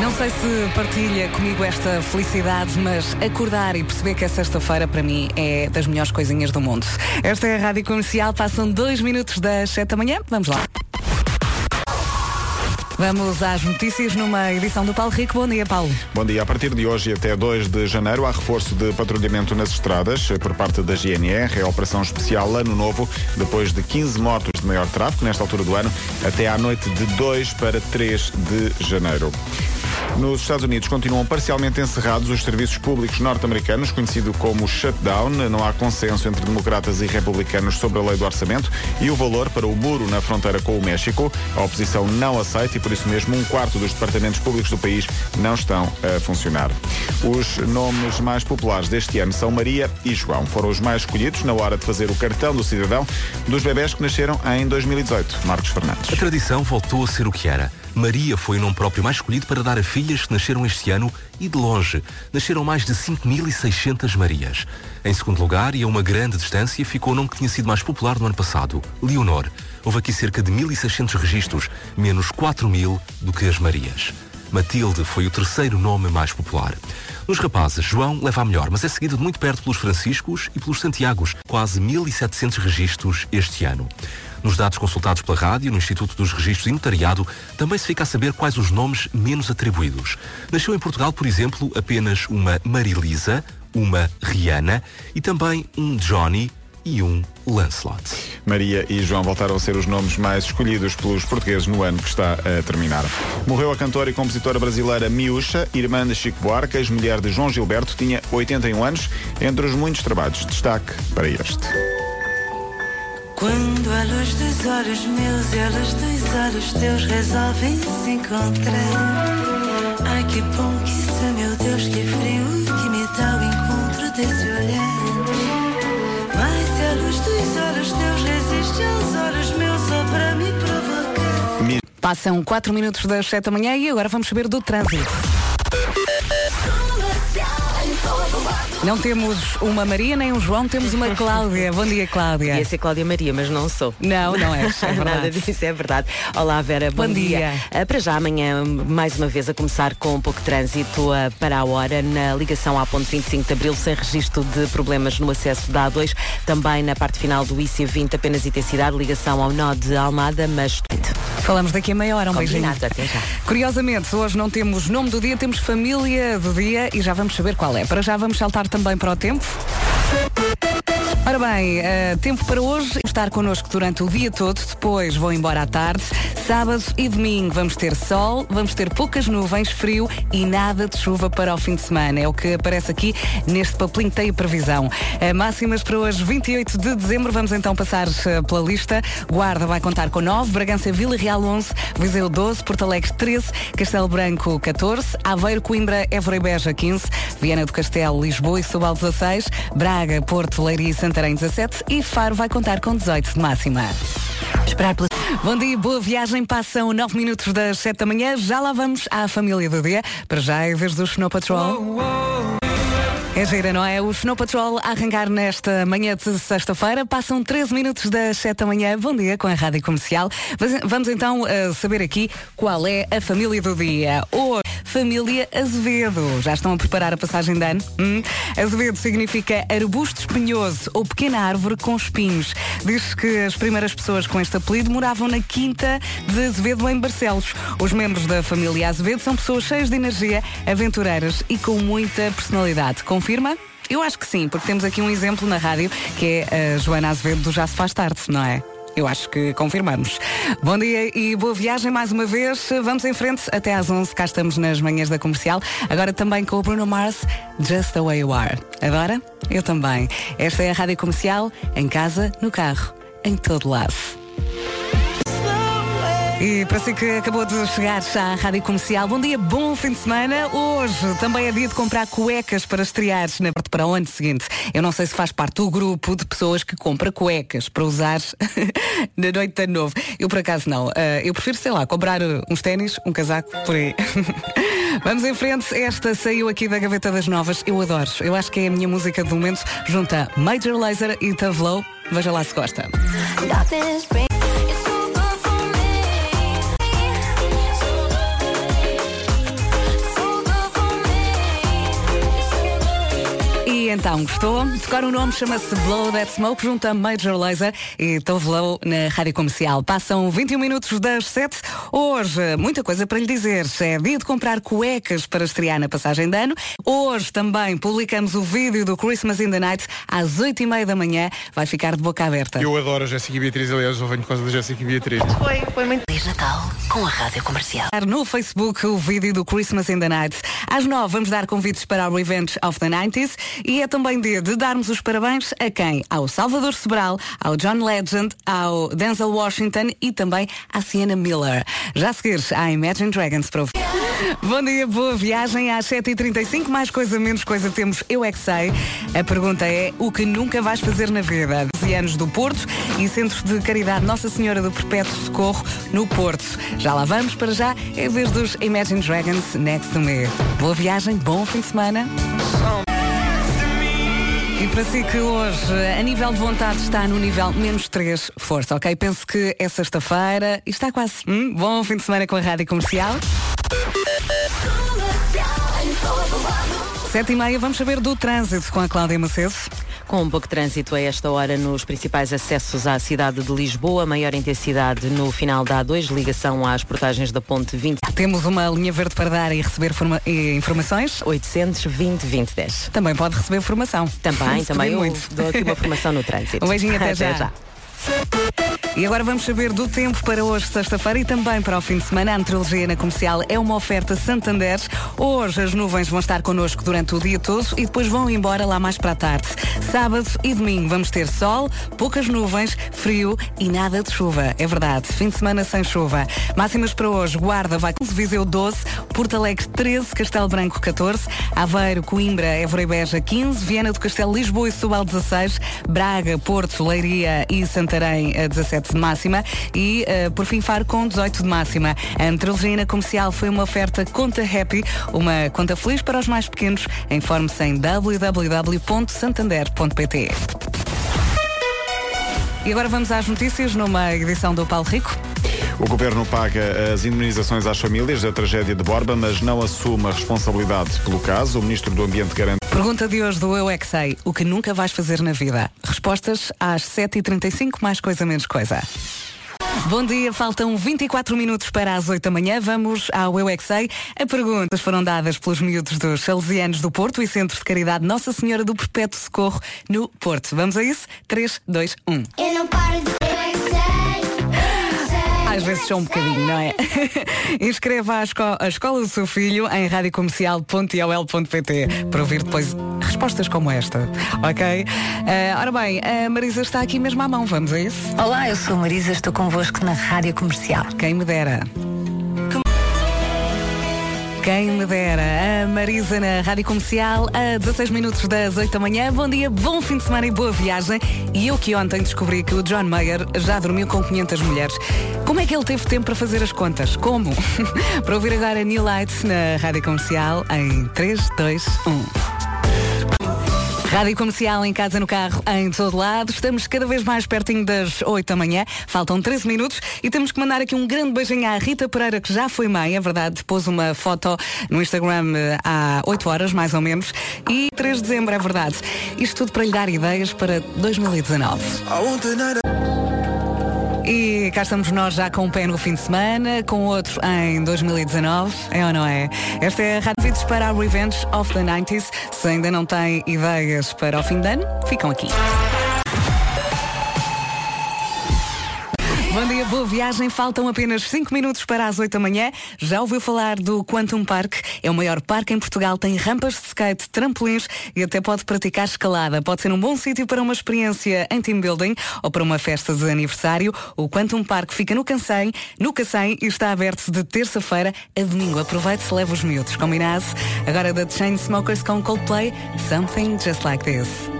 [0.00, 5.02] Não sei se partilha comigo esta felicidade, mas acordar e perceber que é sexta-feira para
[5.02, 6.86] mim é das melhores coisinhas do mundo.
[7.22, 10.18] Esta é a Rádio Comercial, passam dois minutos das sete da manhã.
[10.28, 10.60] Vamos lá.
[12.98, 15.34] Vamos às notícias numa edição do Paulo Rico.
[15.34, 15.94] Bom dia, Paulo.
[16.14, 16.42] Bom dia.
[16.42, 20.54] A partir de hoje até 2 de janeiro há reforço de patrulhamento nas estradas por
[20.54, 21.58] parte da GNR.
[21.58, 23.06] É a operação especial Ano Novo,
[23.36, 25.92] depois de 15 motos de maior tráfego nesta altura do ano,
[26.26, 29.30] até à noite de 2 para 3 de janeiro.
[30.18, 35.28] Nos Estados Unidos continuam parcialmente encerrados os serviços públicos norte-americanos, conhecido como shutdown.
[35.50, 39.50] Não há consenso entre democratas e republicanos sobre a lei do orçamento e o valor
[39.50, 41.30] para o muro na fronteira com o México.
[41.54, 45.08] A oposição não aceita e, por isso mesmo, um quarto dos departamentos públicos do país
[45.38, 46.70] não estão a funcionar.
[47.24, 50.46] Os nomes mais populares deste ano são Maria e João.
[50.46, 53.04] Foram os mais escolhidos na hora de fazer o cartão do cidadão
[53.48, 55.48] dos bebés que nasceram em 2018.
[55.48, 56.12] Marcos Fernandes.
[56.12, 57.72] A tradição voltou a ser o que era.
[57.92, 61.12] Maria foi o nome próprio mais escolhido para dar a filhas que nasceram este ano
[61.40, 62.04] e de longe.
[62.32, 64.66] Nasceram mais de 5.600 Marias.
[65.04, 67.82] Em segundo lugar, e a uma grande distância, ficou o nome que tinha sido mais
[67.82, 69.50] popular no ano passado, Leonor.
[69.86, 74.12] Houve aqui cerca de 1.600 registros, menos 4.000 do que as Marias.
[74.50, 76.74] Matilde foi o terceiro nome mais popular.
[77.28, 80.58] Nos rapazes, João leva a melhor, mas é seguido de muito perto pelos Franciscos e
[80.58, 83.88] pelos Santiagos, quase 1.700 registros este ano.
[84.42, 87.24] Nos dados consultados pela rádio, no Instituto dos Registros e Notariado,
[87.56, 90.18] também se fica a saber quais os nomes menos atribuídos.
[90.50, 94.82] Nasceu em Portugal, por exemplo, apenas uma Marilisa, uma Rihanna
[95.14, 96.50] e também um Johnny
[96.86, 98.00] e um Lancelot.
[98.46, 102.08] Maria e João voltaram a ser os nomes mais escolhidos pelos portugueses no ano que
[102.08, 103.04] está a terminar.
[103.46, 107.96] Morreu a cantora e compositora brasileira Miúcha, irmã de Chico Buarque, ex-mulher de João Gilberto,
[107.96, 109.10] tinha 81 anos.
[109.40, 111.58] Entre os muitos trabalhos, destaque para este.
[113.34, 119.56] Quando a luz dos olhos meus e a luz dos olhos teus resolvem se encontrar.
[120.06, 124.16] Ai que bom que isso, é, meu Deus, que frio que me dá o encontro
[124.16, 125.05] desse olhar.
[127.86, 131.80] Olhos teus resiste aos olhos meus só para me provocar.
[132.00, 135.04] Passam 4 minutos das 7 da manhã e agora vamos saber do trânsito.
[138.86, 141.72] Não temos uma Maria nem um João, temos uma Cláudia.
[141.74, 142.56] Bom dia, Cláudia.
[142.56, 143.92] Ia ser Cláudia Maria, mas não sou.
[143.98, 145.40] Não, não és, é Nada verdade.
[145.40, 146.06] disso, é verdade.
[146.36, 147.52] Olá, Vera, bom, Bom dia.
[147.72, 151.32] Ah, Para já, amanhã, mais uma vez, a começar com um pouco de trânsito ah,
[151.40, 155.28] para a hora na ligação à ponte 25 de Abril, sem registro de problemas no
[155.32, 156.14] acesso da A2.
[156.46, 160.80] Também na parte final do IC20, apenas intensidade, ligação ao nó de Almada, mas...
[161.46, 162.68] Falamos daqui a meia hora, um beijinho.
[163.44, 167.54] Curiosamente, hoje não temos nome do dia, temos família do dia e já vamos saber
[167.54, 167.84] qual é.
[167.84, 169.44] Para já vamos saltar também para o tempo.
[171.26, 175.62] Ora bem, eh, tempo para hoje estar connosco durante o dia todo, depois vou embora
[175.62, 176.04] à tarde.
[176.46, 181.28] Sábado e domingo vamos ter sol, vamos ter poucas nuvens, frio e nada de chuva
[181.28, 182.20] para o fim de semana.
[182.20, 183.12] É o que aparece aqui
[183.44, 184.88] neste papelinho que tem a previsão.
[185.18, 189.02] Eh, máximas para hoje, 28 de dezembro, vamos então passar eh, pela lista.
[189.28, 194.06] Guarda vai contar com 9, Bragança Vila Real 11, Viseu 12, Porto Alegre 13, Castelo
[194.06, 197.04] Branco 14, Aveiro, Coimbra, Évora e Beja 15,
[197.40, 202.34] Viana do Castelo, Lisboa e Setúbal 16, Braga, Porto, Leiria e Santarém 17 e Faro
[202.34, 203.80] vai contar com 18 de máxima.
[204.66, 205.08] Esperar pela...
[205.42, 206.44] Bom dia, boa viagem.
[206.44, 208.36] Passam 9 minutos das 7 da manhã.
[208.36, 210.02] Já lá vamos à família do dia.
[210.28, 211.96] Para já é vez do Snow Patrol.
[213.34, 214.00] É gira, não é?
[214.02, 217.06] O Snow Patrol a arrancar nesta manhã de sexta-feira.
[217.06, 218.98] Passam 13 minutos das 7 da manhã.
[218.98, 220.28] Bom dia com a Rádio Comercial.
[220.84, 224.22] Vamos- então eh, saber aqui qual é a família do dia.
[224.30, 226.40] Hoje, família Azevedo.
[226.40, 227.82] Já estão a preparar a passagem de ano?
[227.98, 228.22] Hum?
[228.56, 232.54] Azevedo significa arbusto espinhoso ou pequena árvore com espinhos.
[232.84, 237.52] Diz que as primeiras pessoas com este apelido moravam na Quinta de Azevedo em Barcelos.
[237.80, 243.02] Os membros da família Azevedo são pessoas cheias de energia, aventureiras e com muita personalidade.
[243.02, 243.56] Confirma?
[243.90, 247.10] Eu acho que sim, porque temos aqui um exemplo na rádio que é a Joana
[247.10, 248.75] Azevedo do Já se faz tarde, não é?
[248.96, 250.18] Eu acho que confirmamos.
[250.62, 252.70] Bom dia e boa viagem mais uma vez.
[252.82, 254.14] Vamos em frente até às 11.
[254.14, 255.60] Cá estamos nas manhãs da comercial.
[255.90, 257.26] Agora também com o Bruno Mars,
[257.60, 258.58] Just the Way You Are.
[258.80, 259.20] Agora,
[259.50, 260.08] eu também.
[260.38, 263.94] Esta é a rádio comercial, em casa, no carro, em todo lado.
[266.38, 269.98] E para si que acabou de chegar à Rádio Comercial, bom dia, bom fim de
[269.98, 270.48] semana.
[270.48, 274.44] Hoje também é dia de comprar cuecas para estrear na para o ano seguinte.
[274.74, 278.20] Eu não sei se faz parte do grupo de pessoas que compra cuecas para usar
[279.16, 279.94] na noite de ano novo.
[280.18, 280.88] Eu por acaso não.
[280.88, 283.94] Ah, eu prefiro, sei lá, comprar uh, uns ténis, um casaco, por aí.
[285.02, 285.74] Vamos em frente.
[285.74, 287.64] Esta saiu aqui da Gaveta das Novas.
[287.66, 288.10] Eu adoro.
[288.20, 289.64] Eu acho que é a minha música do momento.
[289.86, 291.82] Junta Major Laser e Tavlow.
[292.12, 292.88] Veja lá se gosta.
[303.86, 304.64] E então, gostou?
[304.64, 309.06] Decora o nome, chama-se Blow That Smoke, junto a Major Laser e Tove Low na
[309.08, 309.80] Rádio Comercial.
[309.80, 311.58] Passam 21 minutos das 7.
[311.92, 313.64] Hoje, muita coisa para lhe dizer.
[313.78, 316.56] É dia de comprar cuecas para estrear na passagem de ano.
[316.84, 320.96] Hoje também publicamos o vídeo do Christmas in the Night às 8 e meia da
[320.96, 321.30] manhã.
[321.54, 322.60] Vai ficar de boca aberta.
[322.60, 325.22] Eu adoro a Jéssica e Beatriz, aliás, eu venho por causa da Jéssica e Beatriz.
[325.38, 327.88] Foi, foi muito Feliz Natal com a Rádio Comercial.
[328.04, 330.36] No Facebook o vídeo do Christmas in the Night.
[330.68, 334.42] Às 9 vamos dar convites para o Revenge of the 90s e é também dia
[334.42, 336.04] de darmos os parabéns a quem?
[336.10, 341.64] Ao Salvador Sobral, ao John Legend, ao Denzel Washington e também à Sienna Miller.
[341.94, 343.62] Já a seguir, à Imagine Dragons para.
[344.42, 348.72] Bom dia, boa viagem às 7h35, mais coisa, menos coisa temos Eu É Que Sei.
[349.14, 351.68] A pergunta é, o que nunca vais fazer na vida?
[351.80, 352.66] 12 anos do Porto
[352.98, 356.44] e Centro de Caridade Nossa Senhora do Perpétuo Socorro no Porto.
[356.78, 360.26] Já lá vamos, para já é vez dos Imagine Dragons Next to Me.
[360.58, 362.08] Boa viagem, bom fim de semana.
[364.58, 368.74] E para si que hoje, a nível de vontade, está no nível menos 3, força,
[368.74, 368.96] ok?
[368.96, 371.16] Penso que é sexta-feira e está quase.
[371.28, 371.54] Hum?
[371.54, 373.14] Bom fim de semana com a Rádio Comercial.
[377.12, 379.54] Sete e meia, vamos saber do trânsito com a Cláudia Macedo.
[380.06, 384.06] Com um pouco de trânsito a esta hora nos principais acessos à cidade de Lisboa,
[384.06, 387.98] maior intensidade no final da A2, ligação às portagens da Ponte 20.
[388.14, 391.22] Temos uma linha verde para dar e receber forma- informações.
[391.26, 392.90] 820 2010.
[392.92, 394.06] Também pode receber formação.
[394.22, 395.34] Também, também eu muito.
[395.34, 396.64] dou aqui uma formação no trânsito.
[396.64, 397.50] Um beijinho até, já.
[398.96, 402.04] E agora vamos saber do tempo para hoje, sexta-feira, e também para o fim de
[402.04, 402.34] semana.
[402.34, 404.80] A meteorologia na comercial é uma oferta Santander.
[405.18, 408.80] Hoje as nuvens vão estar connosco durante o dia todo e depois vão embora lá
[408.80, 409.48] mais para a tarde.
[409.92, 414.54] Sábado e domingo vamos ter sol, poucas nuvens, frio e nada de chuva.
[414.58, 416.26] É verdade, fim de semana sem chuva.
[416.56, 418.78] Máximas para hoje, Guarda vai com Viseu 12,
[419.12, 424.32] Porto Alegre 13, Castelo Branco 14, Aveiro, Coimbra, Évora e Beja 15, Viana do Castelo,
[424.32, 430.28] Lisboa e Setúbal 16, Braga, Porto, Leiria e Santarém a 17 de máxima e, eh,
[430.30, 431.94] por fim, Faro com 18 de máxima.
[432.18, 436.88] A meteorologia comercial foi uma oferta Conta Happy, uma conta feliz para os mais pequenos.
[437.08, 440.30] Informe-se em www.santander.pt.
[442.64, 445.16] E agora vamos às notícias numa edição do Paulo Rico.
[445.78, 450.10] O governo paga as indemnizações às famílias da tragédia de Borba, mas não assume a
[450.10, 451.58] responsabilidade pelo caso.
[451.58, 452.60] O ministro do Ambiente garante.
[452.70, 454.16] Pergunta de hoje do Eu É Que Sei.
[454.24, 455.70] O que nunca vais fazer na vida?
[455.84, 458.82] Respostas às 7h35, mais coisa menos coisa.
[459.88, 462.60] Bom dia, faltam 24 minutos para as 8 da manhã.
[462.60, 463.88] Vamos ao Eu É Que Sei.
[464.18, 468.32] As perguntas foram dadas pelos miúdos dos Salesianos do Porto e Centro de Caridade Nossa
[468.32, 470.56] Senhora do Perpétuo Socorro no Porto.
[470.56, 471.06] Vamos a isso?
[471.28, 472.22] 3, 2, 1.
[472.36, 472.54] Eu
[475.56, 476.74] Às vezes só um bocadinho, não é?
[477.60, 483.70] Inscreva a, esco- a escola do seu filho em radiocomercial.iol.pt para ouvir depois respostas como
[483.70, 484.08] esta,
[484.42, 484.84] ok?
[485.26, 487.96] Ah, ora bem, a Marisa está aqui mesmo à mão, vamos a isso?
[488.22, 490.84] Olá, eu sou a Marisa, estou convosco na Rádio Comercial.
[490.98, 491.60] Quem me dera.
[494.46, 495.64] Quem me dera.
[495.64, 499.12] A Marisa na Rádio Comercial, a 16 minutos das 8 da manhã.
[499.12, 501.00] Bom dia, bom fim de semana e boa viagem.
[501.34, 504.78] E eu que ontem descobri que o John Mayer já dormiu com 500 mulheres.
[505.26, 506.94] Como é que ele teve tempo para fazer as contas?
[506.94, 507.34] Como?
[508.06, 512.35] para ouvir agora New Lights na Rádio Comercial em 3, 2, 1.
[513.86, 516.30] Rádio Comercial em casa, no carro, em todo lado.
[516.30, 518.64] Estamos cada vez mais pertinho das 8 da manhã.
[518.86, 522.32] Faltam 13 minutos e temos que mandar aqui um grande beijinho à Rita Pereira, que
[522.32, 523.44] já foi mãe, é verdade.
[523.44, 524.36] Pôs uma foto
[524.68, 527.12] no Instagram eh, há 8 horas, mais ou menos.
[527.48, 528.76] E 3 de dezembro, é verdade.
[529.18, 531.62] Isto tudo para lhe dar ideias para 2019.
[534.52, 538.54] Cá estamos nós já com um pé no fim de semana, com outro em 2019,
[538.70, 539.28] é ou não é?
[539.60, 542.10] Esta é a Rádio para a Revenge of the 90s.
[542.32, 545.28] Se ainda não tem ideias para o fim de ano, ficam aqui.
[549.86, 550.28] Viagem.
[550.28, 552.50] Faltam apenas 5 minutos para as 8 da manhã.
[552.78, 554.54] Já ouviu falar do Quantum Park?
[554.82, 555.96] É o maior parque em Portugal.
[555.96, 559.40] Tem rampas de skate, trampolins e até pode praticar escalada.
[559.40, 562.94] Pode ser um bom sítio para uma experiência em team building ou para uma festa
[562.94, 563.72] de aniversário.
[563.96, 568.58] O Quantum Park fica no Cacém, no Cacém e está aberto de terça-feira a domingo.
[568.58, 569.76] Aproveite-se, leva os miúdos.
[569.76, 570.24] Combinado?
[570.66, 572.52] Agora da Chainsmokers com Coldplay,
[572.88, 574.35] Something Just Like This.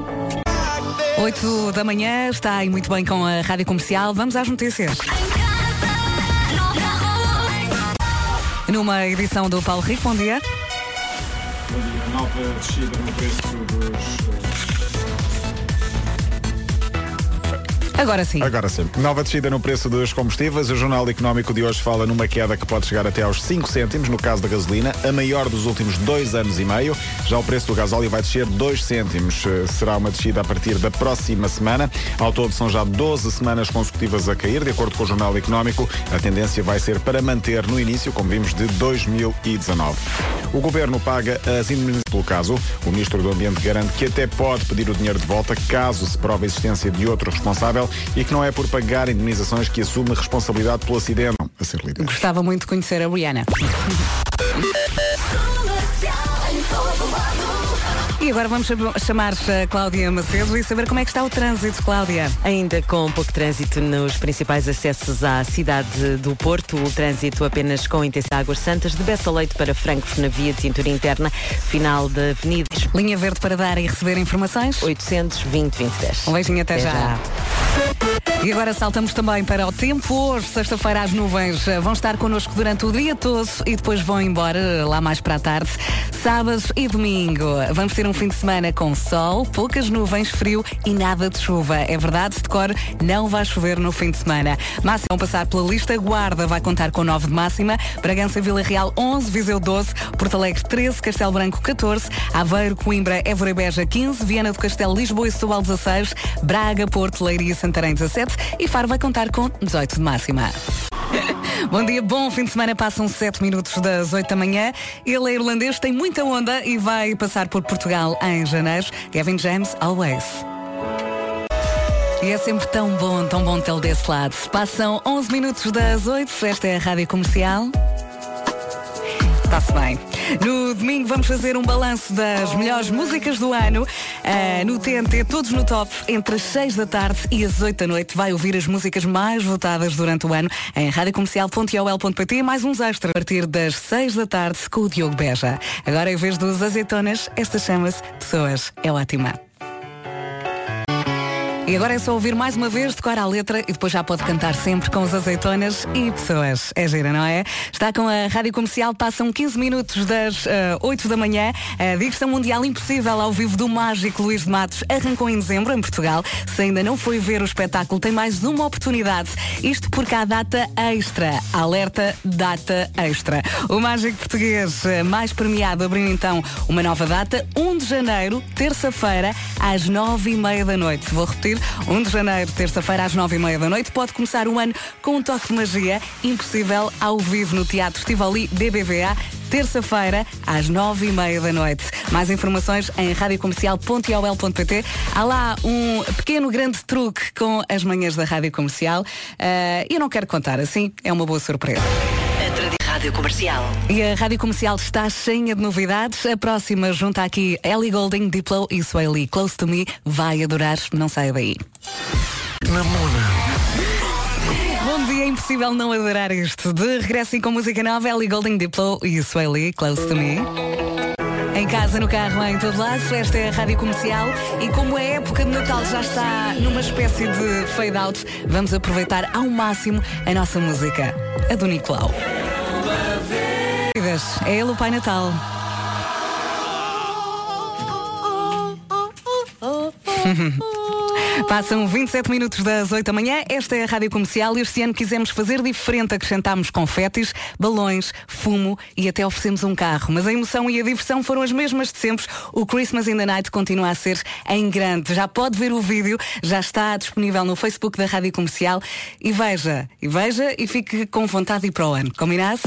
[1.18, 4.12] 8 da manhã, está aí muito bem com a Rádio Comercial.
[4.12, 4.99] Vamos às notícias.
[8.68, 10.40] Numa edição do Paulo Rico, bom dia.
[12.12, 14.35] Nova descida no preço dos.
[17.98, 18.42] Agora sim.
[18.42, 18.88] Agora sim.
[18.98, 20.68] Nova descida no preço dos combustíveis.
[20.70, 24.08] O Jornal Económico de hoje fala numa queda que pode chegar até aos 5 cêntimos
[24.08, 26.94] no caso da gasolina, a maior dos últimos dois anos e meio.
[27.26, 29.44] Já o preço do gasóleo vai descer 2 cêntimos.
[29.46, 31.90] Eh, Será uma descida a partir da próxima semana.
[32.18, 34.62] Ao todo são já 12 semanas consecutivas a cair.
[34.62, 38.28] De acordo com o Jornal Económico, a tendência vai ser para manter no início, como
[38.28, 39.96] vimos, de 2019.
[40.56, 42.54] O Governo paga as indemnizações pelo caso.
[42.86, 46.16] O Ministro do Ambiente garante que até pode pedir o dinheiro de volta caso se
[46.16, 50.14] prove a existência de outro responsável e que não é por pagar indemnizações que assume
[50.14, 51.82] responsabilidade pelo acidente a ser.
[51.98, 53.44] Gostava muito de conhecer a Rihanna.
[58.26, 61.30] E agora vamos cham- chamar a Cláudia Macedo e saber como é que está o
[61.30, 62.28] trânsito, Cláudia.
[62.42, 68.02] Ainda com pouco trânsito nos principais acessos à cidade do Porto, o trânsito apenas com
[68.02, 72.30] intensidade Águas Santas, de Bessa Leite para Francos na via de cintura interna, final da
[72.30, 74.83] Avenida Linha verde para dar e receber informações.
[74.83, 76.26] 820 2010.
[76.26, 76.90] Um beijinho até, Até já.
[76.90, 77.18] já.
[78.44, 80.14] E agora saltamos também para o tempo.
[80.14, 84.20] Hoje, sexta-feira, as nuvens eh, vão estar connosco durante o dia todo e depois vão
[84.20, 85.70] embora eh, lá mais para a tarde.
[86.22, 87.44] Sábado e domingo.
[87.72, 91.76] Vamos ter um fim de semana com sol, poucas nuvens, frio e nada de chuva.
[91.76, 94.56] É verdade, de cor, não vai chover no fim de semana.
[94.82, 95.96] Máxima vão passar pela lista.
[95.96, 97.76] Guarda vai contar com 9 de máxima.
[98.00, 103.50] Bragança, Vila Real 11, Viseu 12, Porto Alegre 13, Castelo Branco 14, Aveiro, Coimbra, Évora
[103.50, 107.94] e Beja 15, Viana do Castelo, Lisboa e Setúbal 16, Braga, Porto, Leiria e Santarém
[107.94, 108.25] 17
[108.59, 110.50] e Faro vai contar com 18 de máxima.
[111.71, 112.75] Bom dia, bom fim de semana.
[112.76, 114.73] Passam 7 minutos das 8 da manhã.
[115.04, 118.87] Ele é irlandês, tem muita onda e vai passar por Portugal em janeiro.
[119.11, 120.25] Gavin James, always.
[122.23, 124.35] E é sempre tão bom, tão bom tê-lo desse lado.
[124.50, 126.47] Passam 11 minutos das 8.
[126.47, 127.71] Esta é a Rádio Comercial.
[129.56, 129.98] Está-se bem.
[130.44, 133.86] No domingo vamos fazer um balanço das melhores músicas do ano.
[134.22, 137.86] Ah, no TNT, todos no top, entre as 6 da tarde e as 8 da
[137.86, 138.14] noite.
[138.14, 143.14] Vai ouvir as músicas mais votadas durante o ano em radiocomercial.ol.pt mais uns extras a
[143.14, 145.58] partir das 6 da tarde com o Diogo Beja.
[145.86, 148.75] Agora, em vez dos azeitonas, esta chama-se Pessoas.
[148.82, 149.45] É ótima.
[151.68, 154.23] E agora é só ouvir mais uma vez, decorar a letra e depois já pode
[154.23, 156.73] cantar sempre com os azeitonas e pessoas.
[156.76, 157.42] É gira, não é?
[157.73, 161.52] Está com a Rádio Comercial, passam 15 minutos das ah, 8 da manhã.
[161.76, 165.80] A Digressão Mundial Impossível ao vivo do Mágico Luís de Matos arrancou em dezembro em
[165.80, 166.23] Portugal.
[166.54, 169.30] Se ainda não foi ver o espetáculo, tem mais uma oportunidade.
[169.61, 171.40] Isto porque há data extra.
[171.52, 173.42] Alerta, data extra.
[173.68, 179.35] O Mágico Português eh, mais premiado abriu então uma nova data, 1 de janeiro, terça-feira,
[179.58, 181.12] às 9 e meia da noite.
[181.12, 181.55] Vou repetir,
[181.86, 183.90] 1 de janeiro, terça-feira, às 9 e meia da noite.
[183.90, 184.72] Pode começar o ano
[185.02, 189.16] com um toque de magia impossível ao vivo no Teatro Tivoli BBVA.
[189.50, 191.84] Terça-feira, às nove e meia da noite.
[192.10, 194.84] Mais informações em radiocomercial.ol.pt.
[195.14, 199.04] Há lá um pequeno grande truque com as manhãs da Rádio Comercial.
[199.38, 201.82] Eh, eu não quero contar assim, é uma boa surpresa.
[202.96, 203.62] Rádio Comercial.
[203.90, 206.24] E a Rádio Comercial está cheia de novidades.
[206.24, 209.26] A próxima junta aqui Ellie Golding, Diplo e Swaley.
[209.26, 209.86] Close to Me.
[210.02, 211.56] Vai adorar, não saia daí.
[214.82, 216.72] Bom dia, é impossível não adorar isto.
[216.72, 220.38] De regresso e com música nova, Ellie Golding, Diplo e Swaley, Close to Me.
[221.54, 224.26] Em casa, no carro, em todo lado, esta é a Rádio Comercial
[224.58, 229.36] e como a época de Natal já está numa espécie de fade out, vamos aproveitar
[229.36, 231.14] ao máximo a nossa música,
[231.50, 232.10] a do Nicolau.
[234.44, 235.32] É ele o Pai Natal.
[241.48, 243.42] Passam 27 minutos das 8 da manhã.
[243.48, 246.14] Esta é a Rádio Comercial e este ano quisemos fazer diferente.
[246.14, 250.12] Acrescentámos confetes, balões, fumo e até oferecemos um carro.
[250.12, 252.26] Mas a emoção e a diversão foram as mesmas de sempre.
[252.52, 255.14] O Christmas in the Night continua a ser em grande.
[255.14, 258.82] Já pode ver o vídeo, já está disponível no Facebook da Rádio Comercial.
[259.18, 262.12] E veja, e veja e fique com vontade de ir para o ano.
[262.14, 262.60] Combinado?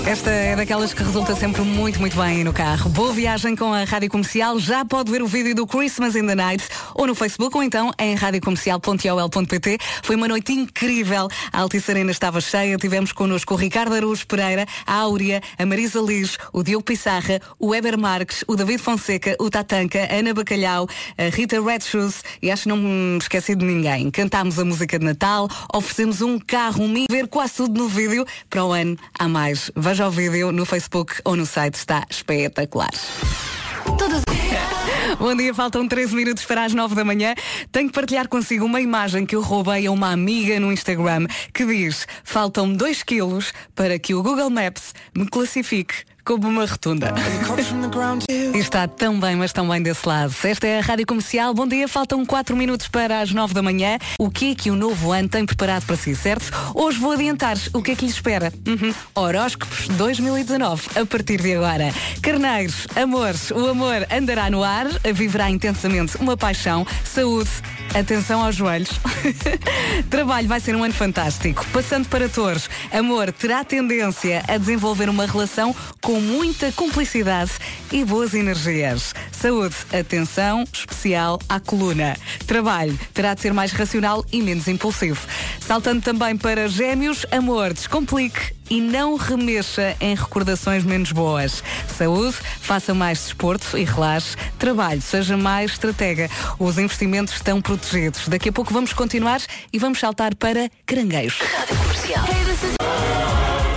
[0.09, 2.89] Esta é daquelas que resulta sempre muito, muito bem no carro.
[2.89, 4.57] Boa viagem com a Rádio Comercial.
[4.57, 7.91] Já pode ver o vídeo do Christmas in the Night ou no Facebook ou então
[7.99, 9.77] em radiocomercial.ol.pt.
[10.01, 11.27] Foi uma noite incrível.
[11.53, 12.75] A Altice Arena estava cheia.
[12.77, 17.67] Tivemos connosco o Ricardo Araújo Pereira, a Áurea, a Marisa Liz, o Diogo Pissarra, o
[17.67, 22.49] Weber Marques, o David Fonseca, o Tatanka, a Ana Bacalhau, a Rita Red Shoes e
[22.49, 24.09] acho que não me esqueci de ninguém.
[24.09, 28.25] Cantámos a música de Natal, oferecemos um carro, um ver quase tudo no vídeo.
[28.49, 29.69] Para o ano há mais.
[30.07, 32.91] O vídeo no Facebook ou no site, está espetacular.
[35.19, 37.33] Bom dia, faltam 13 minutos para as 9 da manhã.
[37.71, 41.65] Tenho que partilhar consigo uma imagem que eu roubei a uma amiga no Instagram que
[41.65, 47.11] diz: faltam 2 quilos para que o Google Maps me classifique como uma rotunda.
[48.29, 50.31] E está tão bem, mas tão bem desse lado.
[50.43, 51.55] Esta é a Rádio Comercial.
[51.55, 53.97] Bom dia, faltam 4 minutos para as 9 da manhã.
[54.19, 56.51] O que é que o novo ano tem preparado para si, certo?
[56.75, 58.53] Hoje vou adiantar o que é que lhe espera.
[58.67, 58.93] Uhum.
[59.15, 61.91] Horóscopos 2019, a partir de agora.
[62.21, 67.49] Carneiros, amores, o amor andará no ar, viverá intensamente uma paixão, saúde,
[67.93, 68.89] atenção aos joelhos.
[70.09, 71.65] Trabalho vai ser um ano fantástico.
[71.71, 77.51] Passando para touros, amor terá tendência a desenvolver uma relação com muita cumplicidade
[77.91, 79.13] e boas energias.
[79.31, 82.15] Saúde, atenção especial à coluna.
[82.45, 85.19] Trabalho terá de ser mais racional e menos impulsivo.
[85.59, 91.63] Saltando também para gêmeos, amor, descomplique e não remexa em recordações menos boas.
[91.97, 94.35] Saúde, faça mais desporto e relaxe.
[94.57, 96.29] Trabalho, seja mais estratega.
[96.57, 98.27] Os investimentos estão protegidos.
[98.27, 101.39] Daqui a pouco vamos continuar e vamos saltar para caranguejos.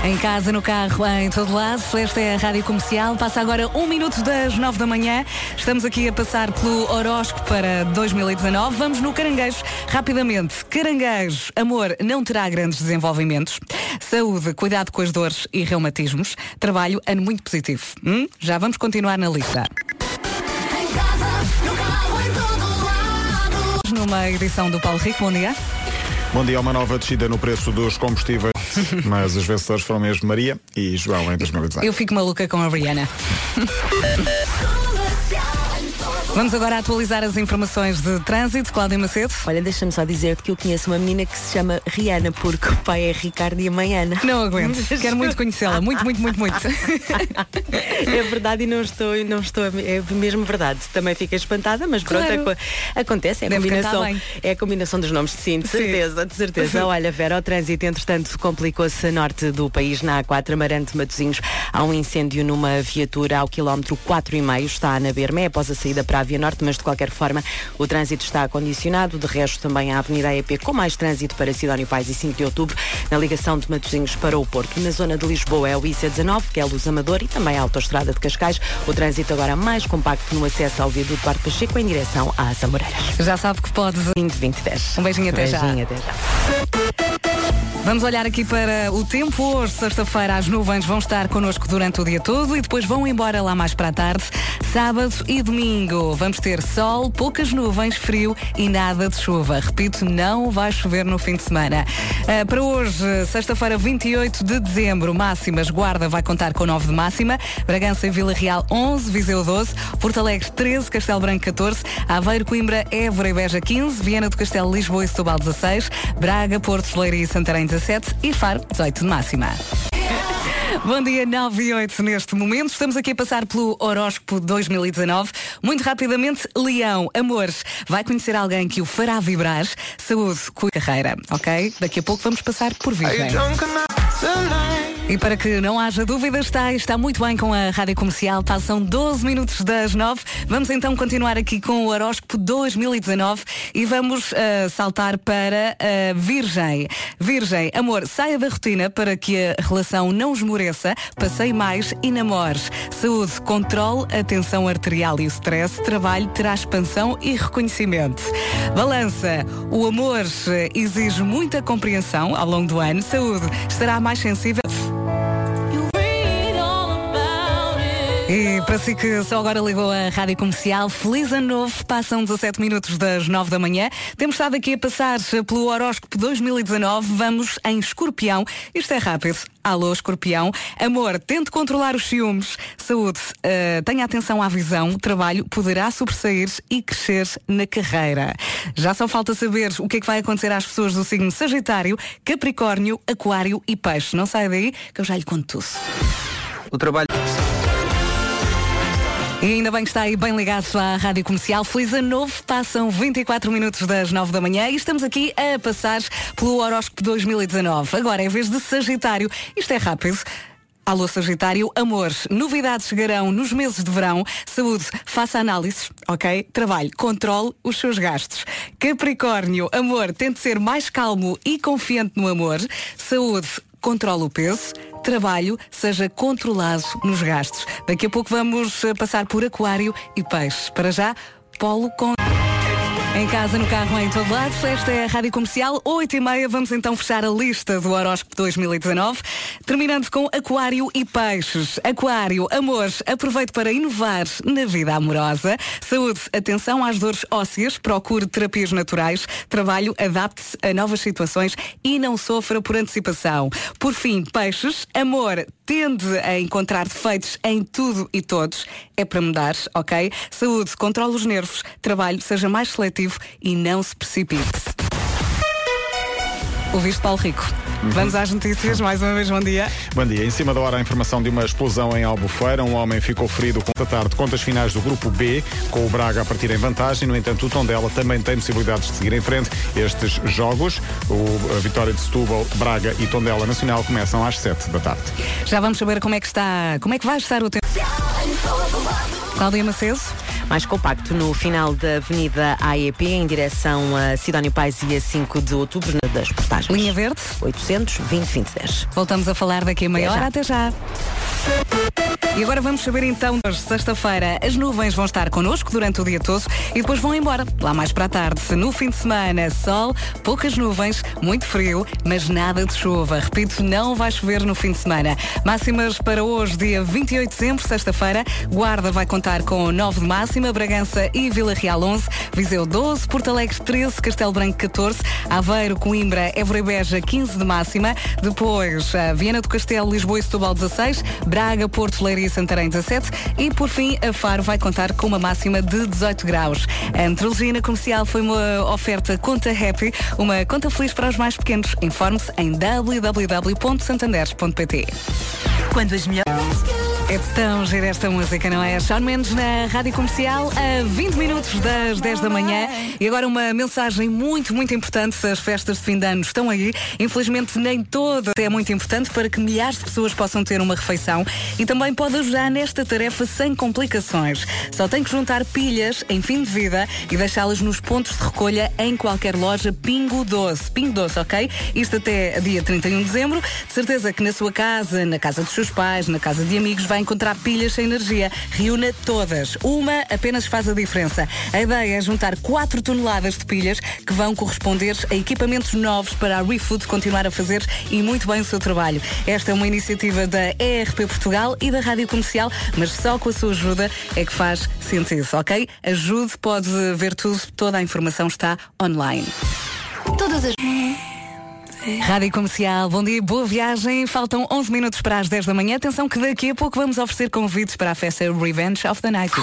[0.05, 1.81] Em casa, no carro, em todo lado.
[1.97, 3.15] Esta é a Rádio Comercial.
[3.15, 5.25] Passa agora um minuto das nove da manhã.
[5.57, 8.77] Estamos aqui a passar pelo horóscopo para 2019.
[8.77, 9.59] Vamos no caranguejo.
[9.87, 10.65] Rapidamente.
[10.65, 13.61] Caranguejo, amor, não terá grandes desenvolvimentos.
[14.01, 16.35] Saúde, cuidado com as dores e reumatismos.
[16.59, 17.85] Trabalho, ano muito positivo.
[18.05, 18.27] Hum?
[18.41, 19.65] Já vamos continuar na lista.
[20.81, 21.27] Em casa,
[21.65, 23.95] no carro, em todo lado.
[23.95, 25.55] Numa edição do Paulo Rico, bom dia.
[26.33, 28.53] Bom dia, uma nova descida no preço dos combustíveis,
[29.05, 31.87] mas os vencedores foram mesmo Maria e João em 2019.
[31.87, 33.07] Eu fico maluca com a Rihanna.
[36.35, 38.73] Vamos agora atualizar as informações de trânsito.
[38.73, 39.35] Cláudia Macedo.
[39.47, 42.77] Olha, deixa-me só dizer-te que eu conheço uma menina que se chama Rihanna, porque o
[42.77, 44.18] pai é Ricardo e a mãe Ana.
[44.25, 44.79] Não aguento.
[44.99, 45.81] Quero muito conhecê-la.
[45.83, 46.55] Muito, muito, muito, muito.
[47.73, 50.81] É verdade e não estou, não estou, é mesmo verdade.
[50.92, 52.51] Também fiquei espantada, mas pronto, Claro.
[52.51, 52.61] aco-
[52.97, 55.79] acontece, é a, Deve combinação, é a combinação dos nomes, sim, de Sim.
[55.79, 56.85] certeza, de certeza.
[56.87, 61.40] Olha, Vera, o trânsito, entretanto, complicou-se a norte do país, na A4, Amarante Matosinhos.
[61.73, 66.21] Há um incêndio numa viatura ao quilómetro 4,5, está na Bermé, após a saída para
[66.21, 67.42] a Via Norte, mas de qualquer forma
[67.78, 69.18] o trânsito está condicionado.
[69.18, 72.44] De resto, também a Avenida EP com mais trânsito para Sidónio Pais e 5 de
[72.44, 72.76] Outubro,
[73.11, 74.80] na ligação de Matosinhos para o Porto.
[74.80, 78.12] Na zona de Lisboa é o IC19, que é Luz Amador, e também a Autostrada
[78.12, 78.61] de Cascais.
[78.87, 83.16] O trânsito agora mais compacto no acesso ao viaduto Duarte Pacheco em direção às Amoreiras.
[83.18, 83.98] Já sabe que pode.
[84.16, 84.98] 20, 20, 10.
[84.98, 85.61] Um beijinho até já.
[85.61, 87.12] Beijinho, até já.
[87.85, 89.56] Vamos olhar aqui para o tempo.
[89.56, 93.42] Hoje, sexta-feira, as nuvens vão estar connosco durante o dia todo e depois vão embora
[93.42, 94.24] lá mais para a tarde.
[94.72, 99.61] Sábado e domingo vamos ter sol, poucas nuvens, frio e nada de chuva.
[99.61, 101.85] Repito, não vai chover no fim de semana.
[102.22, 105.68] Ah, para hoje, sexta-feira, 28 de dezembro, máximas.
[105.68, 107.38] Guarda vai contar com 9 de máxima.
[107.66, 112.87] Bragança e Vila Real 11, Viseu 12, Porto Alegre 13, Castelo Branco 14, Aveiro, Coimbra,
[112.90, 117.26] Évora e Beja 15, Viana do Castelo, Lisboa e Setúbal 16, Braga, Porto, Leiria e
[117.26, 119.91] Santarém 17 e Faro 18 de máxima.
[120.85, 122.71] Bom dia, 9 e 8 neste momento.
[122.71, 125.31] Estamos aqui a passar pelo horóscopo 2019.
[125.62, 129.64] Muito rapidamente, Leão, amores, vai conhecer alguém que o fará vibrar.
[129.97, 131.73] Saúde, com carreira, ok?
[131.79, 133.31] Daqui a pouco vamos passar por Virgem.
[135.09, 138.43] E para que não haja dúvidas, está, está muito bem com a Rádio Comercial.
[138.43, 140.23] Passam 12 minutos das 9.
[140.47, 143.43] Vamos então continuar aqui com o horóscopo 2019
[143.75, 146.88] e vamos ah, saltar para a Virgem.
[147.21, 152.61] Virgem, amor, saia da rotina para que a relação não esmoreça, passeie mais e namore.
[152.91, 158.23] Saúde, controle a tensão arterial e o stress, trabalho terá expansão e reconhecimento.
[158.75, 163.03] Balança, o amor eh, exige muita compreensão ao longo do ano.
[163.03, 164.62] Saúde, estará mais sensível.
[168.35, 172.62] E para si que só agora ligou a Rádio Comercial, feliz ano novo, passam 17
[172.62, 173.90] minutos das 9 da manhã.
[174.16, 178.42] Temos estado aqui a passar pelo horóscopo 2019, vamos em escorpião.
[178.75, 179.37] Isto é rápido.
[179.62, 180.51] Alô, escorpião.
[180.81, 182.57] Amor, tente controlar os ciúmes.
[182.79, 184.99] Saúde, eh, tenha atenção à visão.
[184.99, 188.33] Trabalho poderá sobressair e crescer na carreira.
[188.75, 191.99] Já só falta saber o que é que vai acontecer às pessoas do signo Sagitário,
[192.25, 194.16] Capricórnio, Aquário e Peixe.
[194.16, 195.66] Não sai daí que eu já lhe conto tudo.
[196.71, 197.09] O trabalho.
[199.42, 201.64] E ainda bem que está aí bem ligado à Rádio Comercial.
[201.64, 206.00] Feliz ano novo, passam 24 minutos das 9 da manhã e estamos aqui a passar
[206.37, 207.96] pelo horóscopo 2019.
[207.96, 210.16] Agora, em vez de Sagitário, isto é rápido.
[210.87, 214.22] Alô Sagitário, amores, novidades chegarão nos meses de verão.
[214.46, 216.44] Saúde, faça análises, ok?
[216.52, 218.44] Trabalho, controle os seus gastos.
[218.78, 222.61] Capricórnio, amor, tente ser mais calmo e confiante no amor.
[222.96, 223.48] Saúde,
[223.83, 224.73] controle o peso.
[225.03, 227.66] Trabalho, seja controlado nos gastos.
[227.87, 230.71] Daqui a pouco vamos eh, passar por aquário e peixe.
[230.73, 231.14] Para já,
[231.59, 232.14] polo com...
[233.14, 234.55] Em casa, no carro, em todo lado.
[234.66, 236.48] Esta é a Rádio Comercial, 8 e meia.
[236.48, 239.20] Vamos então fechar a lista do horóscopo 2019.
[239.66, 241.79] Terminando com Aquário e Peixes.
[241.85, 245.59] Aquário, amores, aproveite para inovar na vida amorosa.
[245.87, 247.77] Saúde, atenção às dores ósseas.
[247.77, 249.27] Procure terapias naturais.
[249.46, 253.51] Trabalho, adapte-se a novas situações e não sofra por antecipação.
[253.79, 258.66] Por fim, Peixes, amor, tende a encontrar defeitos em tudo e todos.
[258.96, 260.11] É para mudar, ok?
[260.31, 261.62] Saúde, controle os nervos.
[261.81, 264.42] Trabalho, seja mais seletivo e não se precipite.
[266.72, 267.62] Ouviste Paulo Rico?
[267.83, 269.71] Vamos às notícias, mais uma vez, bom dia.
[269.95, 270.25] Bom dia.
[270.25, 272.62] Em cima da hora, a informação de uma explosão em Albufeira.
[272.62, 274.14] Um homem ficou ferido com a tarde.
[274.14, 277.09] Contas finais do grupo B, com o Braga a partir em vantagem.
[277.09, 279.51] No entanto, o Tondela também tem possibilidades de seguir em frente.
[279.75, 284.79] Estes jogos, o, a vitória de Setúbal, Braga e Tondela Nacional, começam às 7 da
[284.79, 285.03] tarde.
[285.45, 287.66] Já vamos saber como é que está, como é que vai estar o tempo.
[289.37, 290.01] Cláudia Macedo.
[290.53, 295.41] Mais compacto no final da Avenida AEP, em direção a Sidónio Pais e a 5
[295.41, 296.69] de outubro, na das portagens.
[296.69, 297.17] Linha Verde.
[297.41, 298.88] 800 20 20 10.
[298.93, 300.67] Voltamos a falar daqui a meia Até já.
[300.67, 300.73] Até
[302.03, 302.12] já.
[302.35, 306.18] E agora vamos saber então, hoje, sexta-feira, as nuvens vão estar connosco durante o dia
[306.18, 308.57] todo e depois vão embora, lá mais para a tarde.
[308.57, 313.21] No fim de semana, sol, poucas nuvens, muito frio, mas nada de chuva.
[313.21, 315.14] Repito, não vai chover no fim de semana.
[315.45, 318.25] Máximas para hoje, dia 28 de dezembro, sexta-feira.
[318.51, 323.29] Guarda vai contar com 9 de máxima, Bragança e Vila Real 11, Viseu 12, Porto
[323.29, 327.95] Alegre 13, Castelo Branco 14, Aveiro, Coimbra, Évora e Beja 15 de máxima.
[328.23, 333.11] Depois, a Viana do Castelo, Lisboa e Setúbal 16, Braga, Porto, Leiria e Santarém 17
[333.38, 336.66] e por fim a Faro vai contar com uma máxima de 18 graus.
[336.92, 341.37] A metrologia na comercial foi uma oferta Conta Happy, uma conta feliz para os mais
[341.37, 341.74] pequenos.
[341.80, 344.87] Informe-se em www.santander.pt.
[345.72, 346.91] Quando as melhores.
[347.11, 348.81] É tão gira esta música, não é?
[348.81, 352.69] Sean Mendes na Rádio Comercial a 20 minutos das 10 da manhã.
[352.99, 355.15] E agora uma mensagem muito, muito importante.
[355.27, 356.73] As festas de fim de ano estão aí.
[356.99, 361.25] Infelizmente nem toda é muito importante para que milhares de pessoas possam ter uma refeição
[361.59, 364.47] e também pode ajudar nesta tarefa sem complicações.
[364.75, 368.73] Só tem que juntar pilhas em fim de vida e deixá-las nos pontos de recolha
[368.79, 370.71] em qualquer loja Pingo Doce.
[370.71, 371.51] Pingo Doce, ok?
[371.75, 373.43] Isto até dia 31 de dezembro.
[373.67, 376.87] De certeza que na sua casa, na casa dos seus pais, na casa de amigos,
[376.92, 378.31] vai encontrar pilhas sem energia.
[378.50, 379.57] Reúna todas.
[379.62, 381.26] Uma apenas faz a diferença.
[381.50, 386.38] A ideia é juntar 4 toneladas de pilhas que vão corresponder a equipamentos novos para
[386.38, 389.00] a ReFood continuar a fazer e muito bem o seu trabalho.
[389.26, 393.33] Esta é uma iniciativa da ERP Portugal e da Rádio Comercial, mas só com a
[393.33, 395.66] sua ajuda é que faz sentido, ok?
[395.83, 399.26] Ajude, pode ver tudo, toda a informação está online.
[400.18, 401.12] Todas as.
[402.03, 404.07] Rádio Comercial, bom dia, boa viagem.
[404.07, 405.77] Faltam 11 minutos para as 10 da manhã.
[405.77, 409.35] Atenção que daqui a pouco vamos oferecer convites para a festa Revenge of the Night.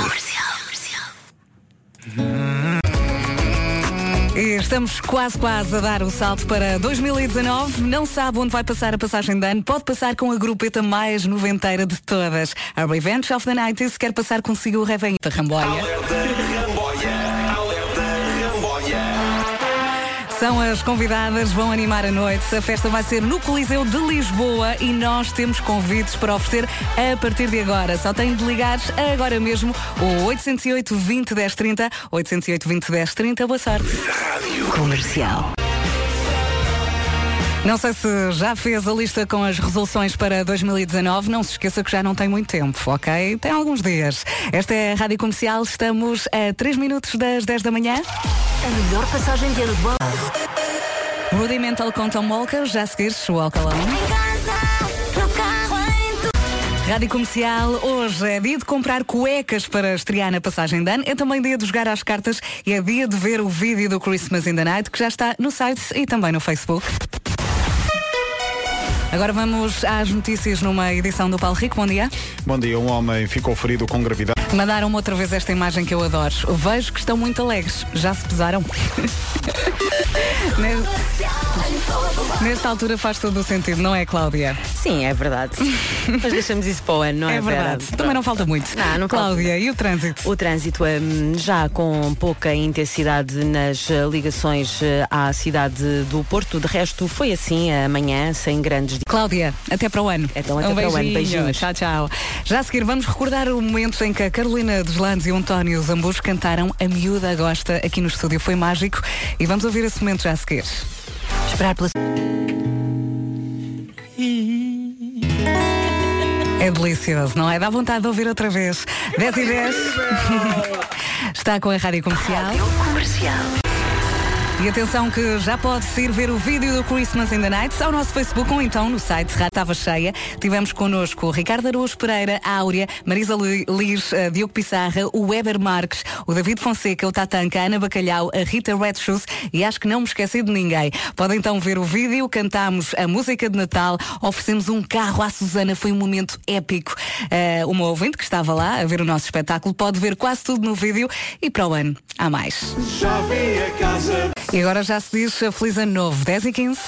[4.37, 7.81] E estamos quase, quase a dar o salto para 2019.
[7.81, 9.61] Não sabe onde vai passar a passagem de ano?
[9.61, 12.55] Pode passar com a grupeta mais noventeira de todas.
[12.73, 15.83] A Revenge of the Night quer passar consigo o Réveillon da Ramboia.
[20.39, 22.55] São as convidadas, vão animar a noite.
[22.55, 27.17] A festa vai ser no Coliseu de Lisboa e nós temos convites para oferecer a
[27.17, 27.97] partir de agora.
[27.97, 28.79] Só tem de ligar
[29.13, 33.47] agora mesmo o 808 20 10 30, 808 20 10 30.
[33.47, 33.85] Boa sorte.
[34.73, 35.51] Comercial.
[37.65, 41.29] Não sei se já fez a lista com as resoluções para 2019.
[41.29, 43.37] Não se esqueça que já não tem muito tempo, ok?
[43.37, 44.25] Tem alguns dias.
[44.51, 45.61] Esta é a Rádio Comercial.
[45.63, 47.95] Estamos a 3 minutos das 10 da manhã.
[47.95, 49.97] A melhor passagem de ano de bola.
[51.33, 52.65] Rudimental com Tom Walker.
[52.65, 53.75] Já a seguir, Walk Alone.
[56.89, 61.03] Rádio Comercial, hoje é dia de comprar cuecas para estrear na passagem de ano.
[61.05, 63.99] É também dia de jogar às cartas e é dia de ver o vídeo do
[63.99, 66.83] Christmas in the Night, que já está no site e também no Facebook.
[69.11, 71.75] Agora vamos às notícias numa edição do Paulo Rico.
[71.75, 72.09] Bom dia.
[72.45, 74.39] Bom dia, um homem ficou ferido com gravidade.
[74.53, 76.33] Mandaram-me outra vez esta imagem que eu adoro.
[76.55, 77.85] Vejo que estão muito alegres.
[77.93, 78.63] Já se pesaram?
[80.57, 80.79] Nes-
[82.41, 84.57] Nesta altura faz todo o sentido, não é, Cláudia?
[84.81, 85.51] Sim, é verdade.
[86.07, 87.83] Mas deixamos isso para o ano, não é, É verdade.
[87.85, 87.97] Vera?
[87.97, 88.69] Também não falta muito.
[88.77, 90.29] Não, não falta Cláudia, e o trânsito?
[90.29, 96.59] O trânsito hum, já com pouca intensidade nas eh, ligações eh, à cidade do Porto.
[96.61, 98.98] De resto, foi assim amanhã, sem grandes.
[99.07, 100.29] Cláudia, até para o ano.
[100.35, 101.13] Então, até um para o ano.
[101.13, 101.13] beijinho.
[101.13, 101.57] Beijinhos.
[101.57, 102.09] Tchau, tchau.
[102.45, 105.35] Já a seguir, vamos recordar o momento em que a Carolina dos Landes e o
[105.35, 108.39] António Zambus cantaram A Miúda Gosta aqui no estúdio.
[108.39, 109.01] Foi mágico.
[109.39, 110.63] E vamos ouvir esse momento já a seguir.
[111.47, 111.89] Esperar pela.
[116.59, 117.57] É delicioso, não é?
[117.57, 118.85] Dá vontade de ouvir outra vez.
[119.17, 119.75] 10 e 10.
[121.33, 122.51] Está com a Rádio Comercial.
[122.85, 123.68] Comercial.
[124.61, 127.93] E atenção que já pode ir ver o vídeo do Christmas in the Night ao
[127.93, 130.13] nosso Facebook ou então no site Já Estava Cheia.
[130.37, 135.27] Tivemos connosco o Ricardo Araújo Pereira, a Áurea, Marisa Li- Liz, a Diogo Pissarra, o
[135.27, 139.63] Weber Marques, o David Fonseca, o Tatanka, a Ana Bacalhau, a Rita Red Shoes e
[139.63, 140.91] acho que não me esqueci de ninguém.
[141.15, 145.73] Podem então ver o vídeo, cantamos a música de Natal, oferecemos um carro à Susana,
[145.73, 146.95] foi um momento épico.
[147.31, 150.67] Eh, uma ouvinte que estava lá a ver o nosso espetáculo pode ver quase tudo
[150.67, 151.07] no vídeo
[151.41, 152.75] e para o ano há mais.
[154.51, 156.79] E agora já se diz Feliz Ano Novo, 10 e 15.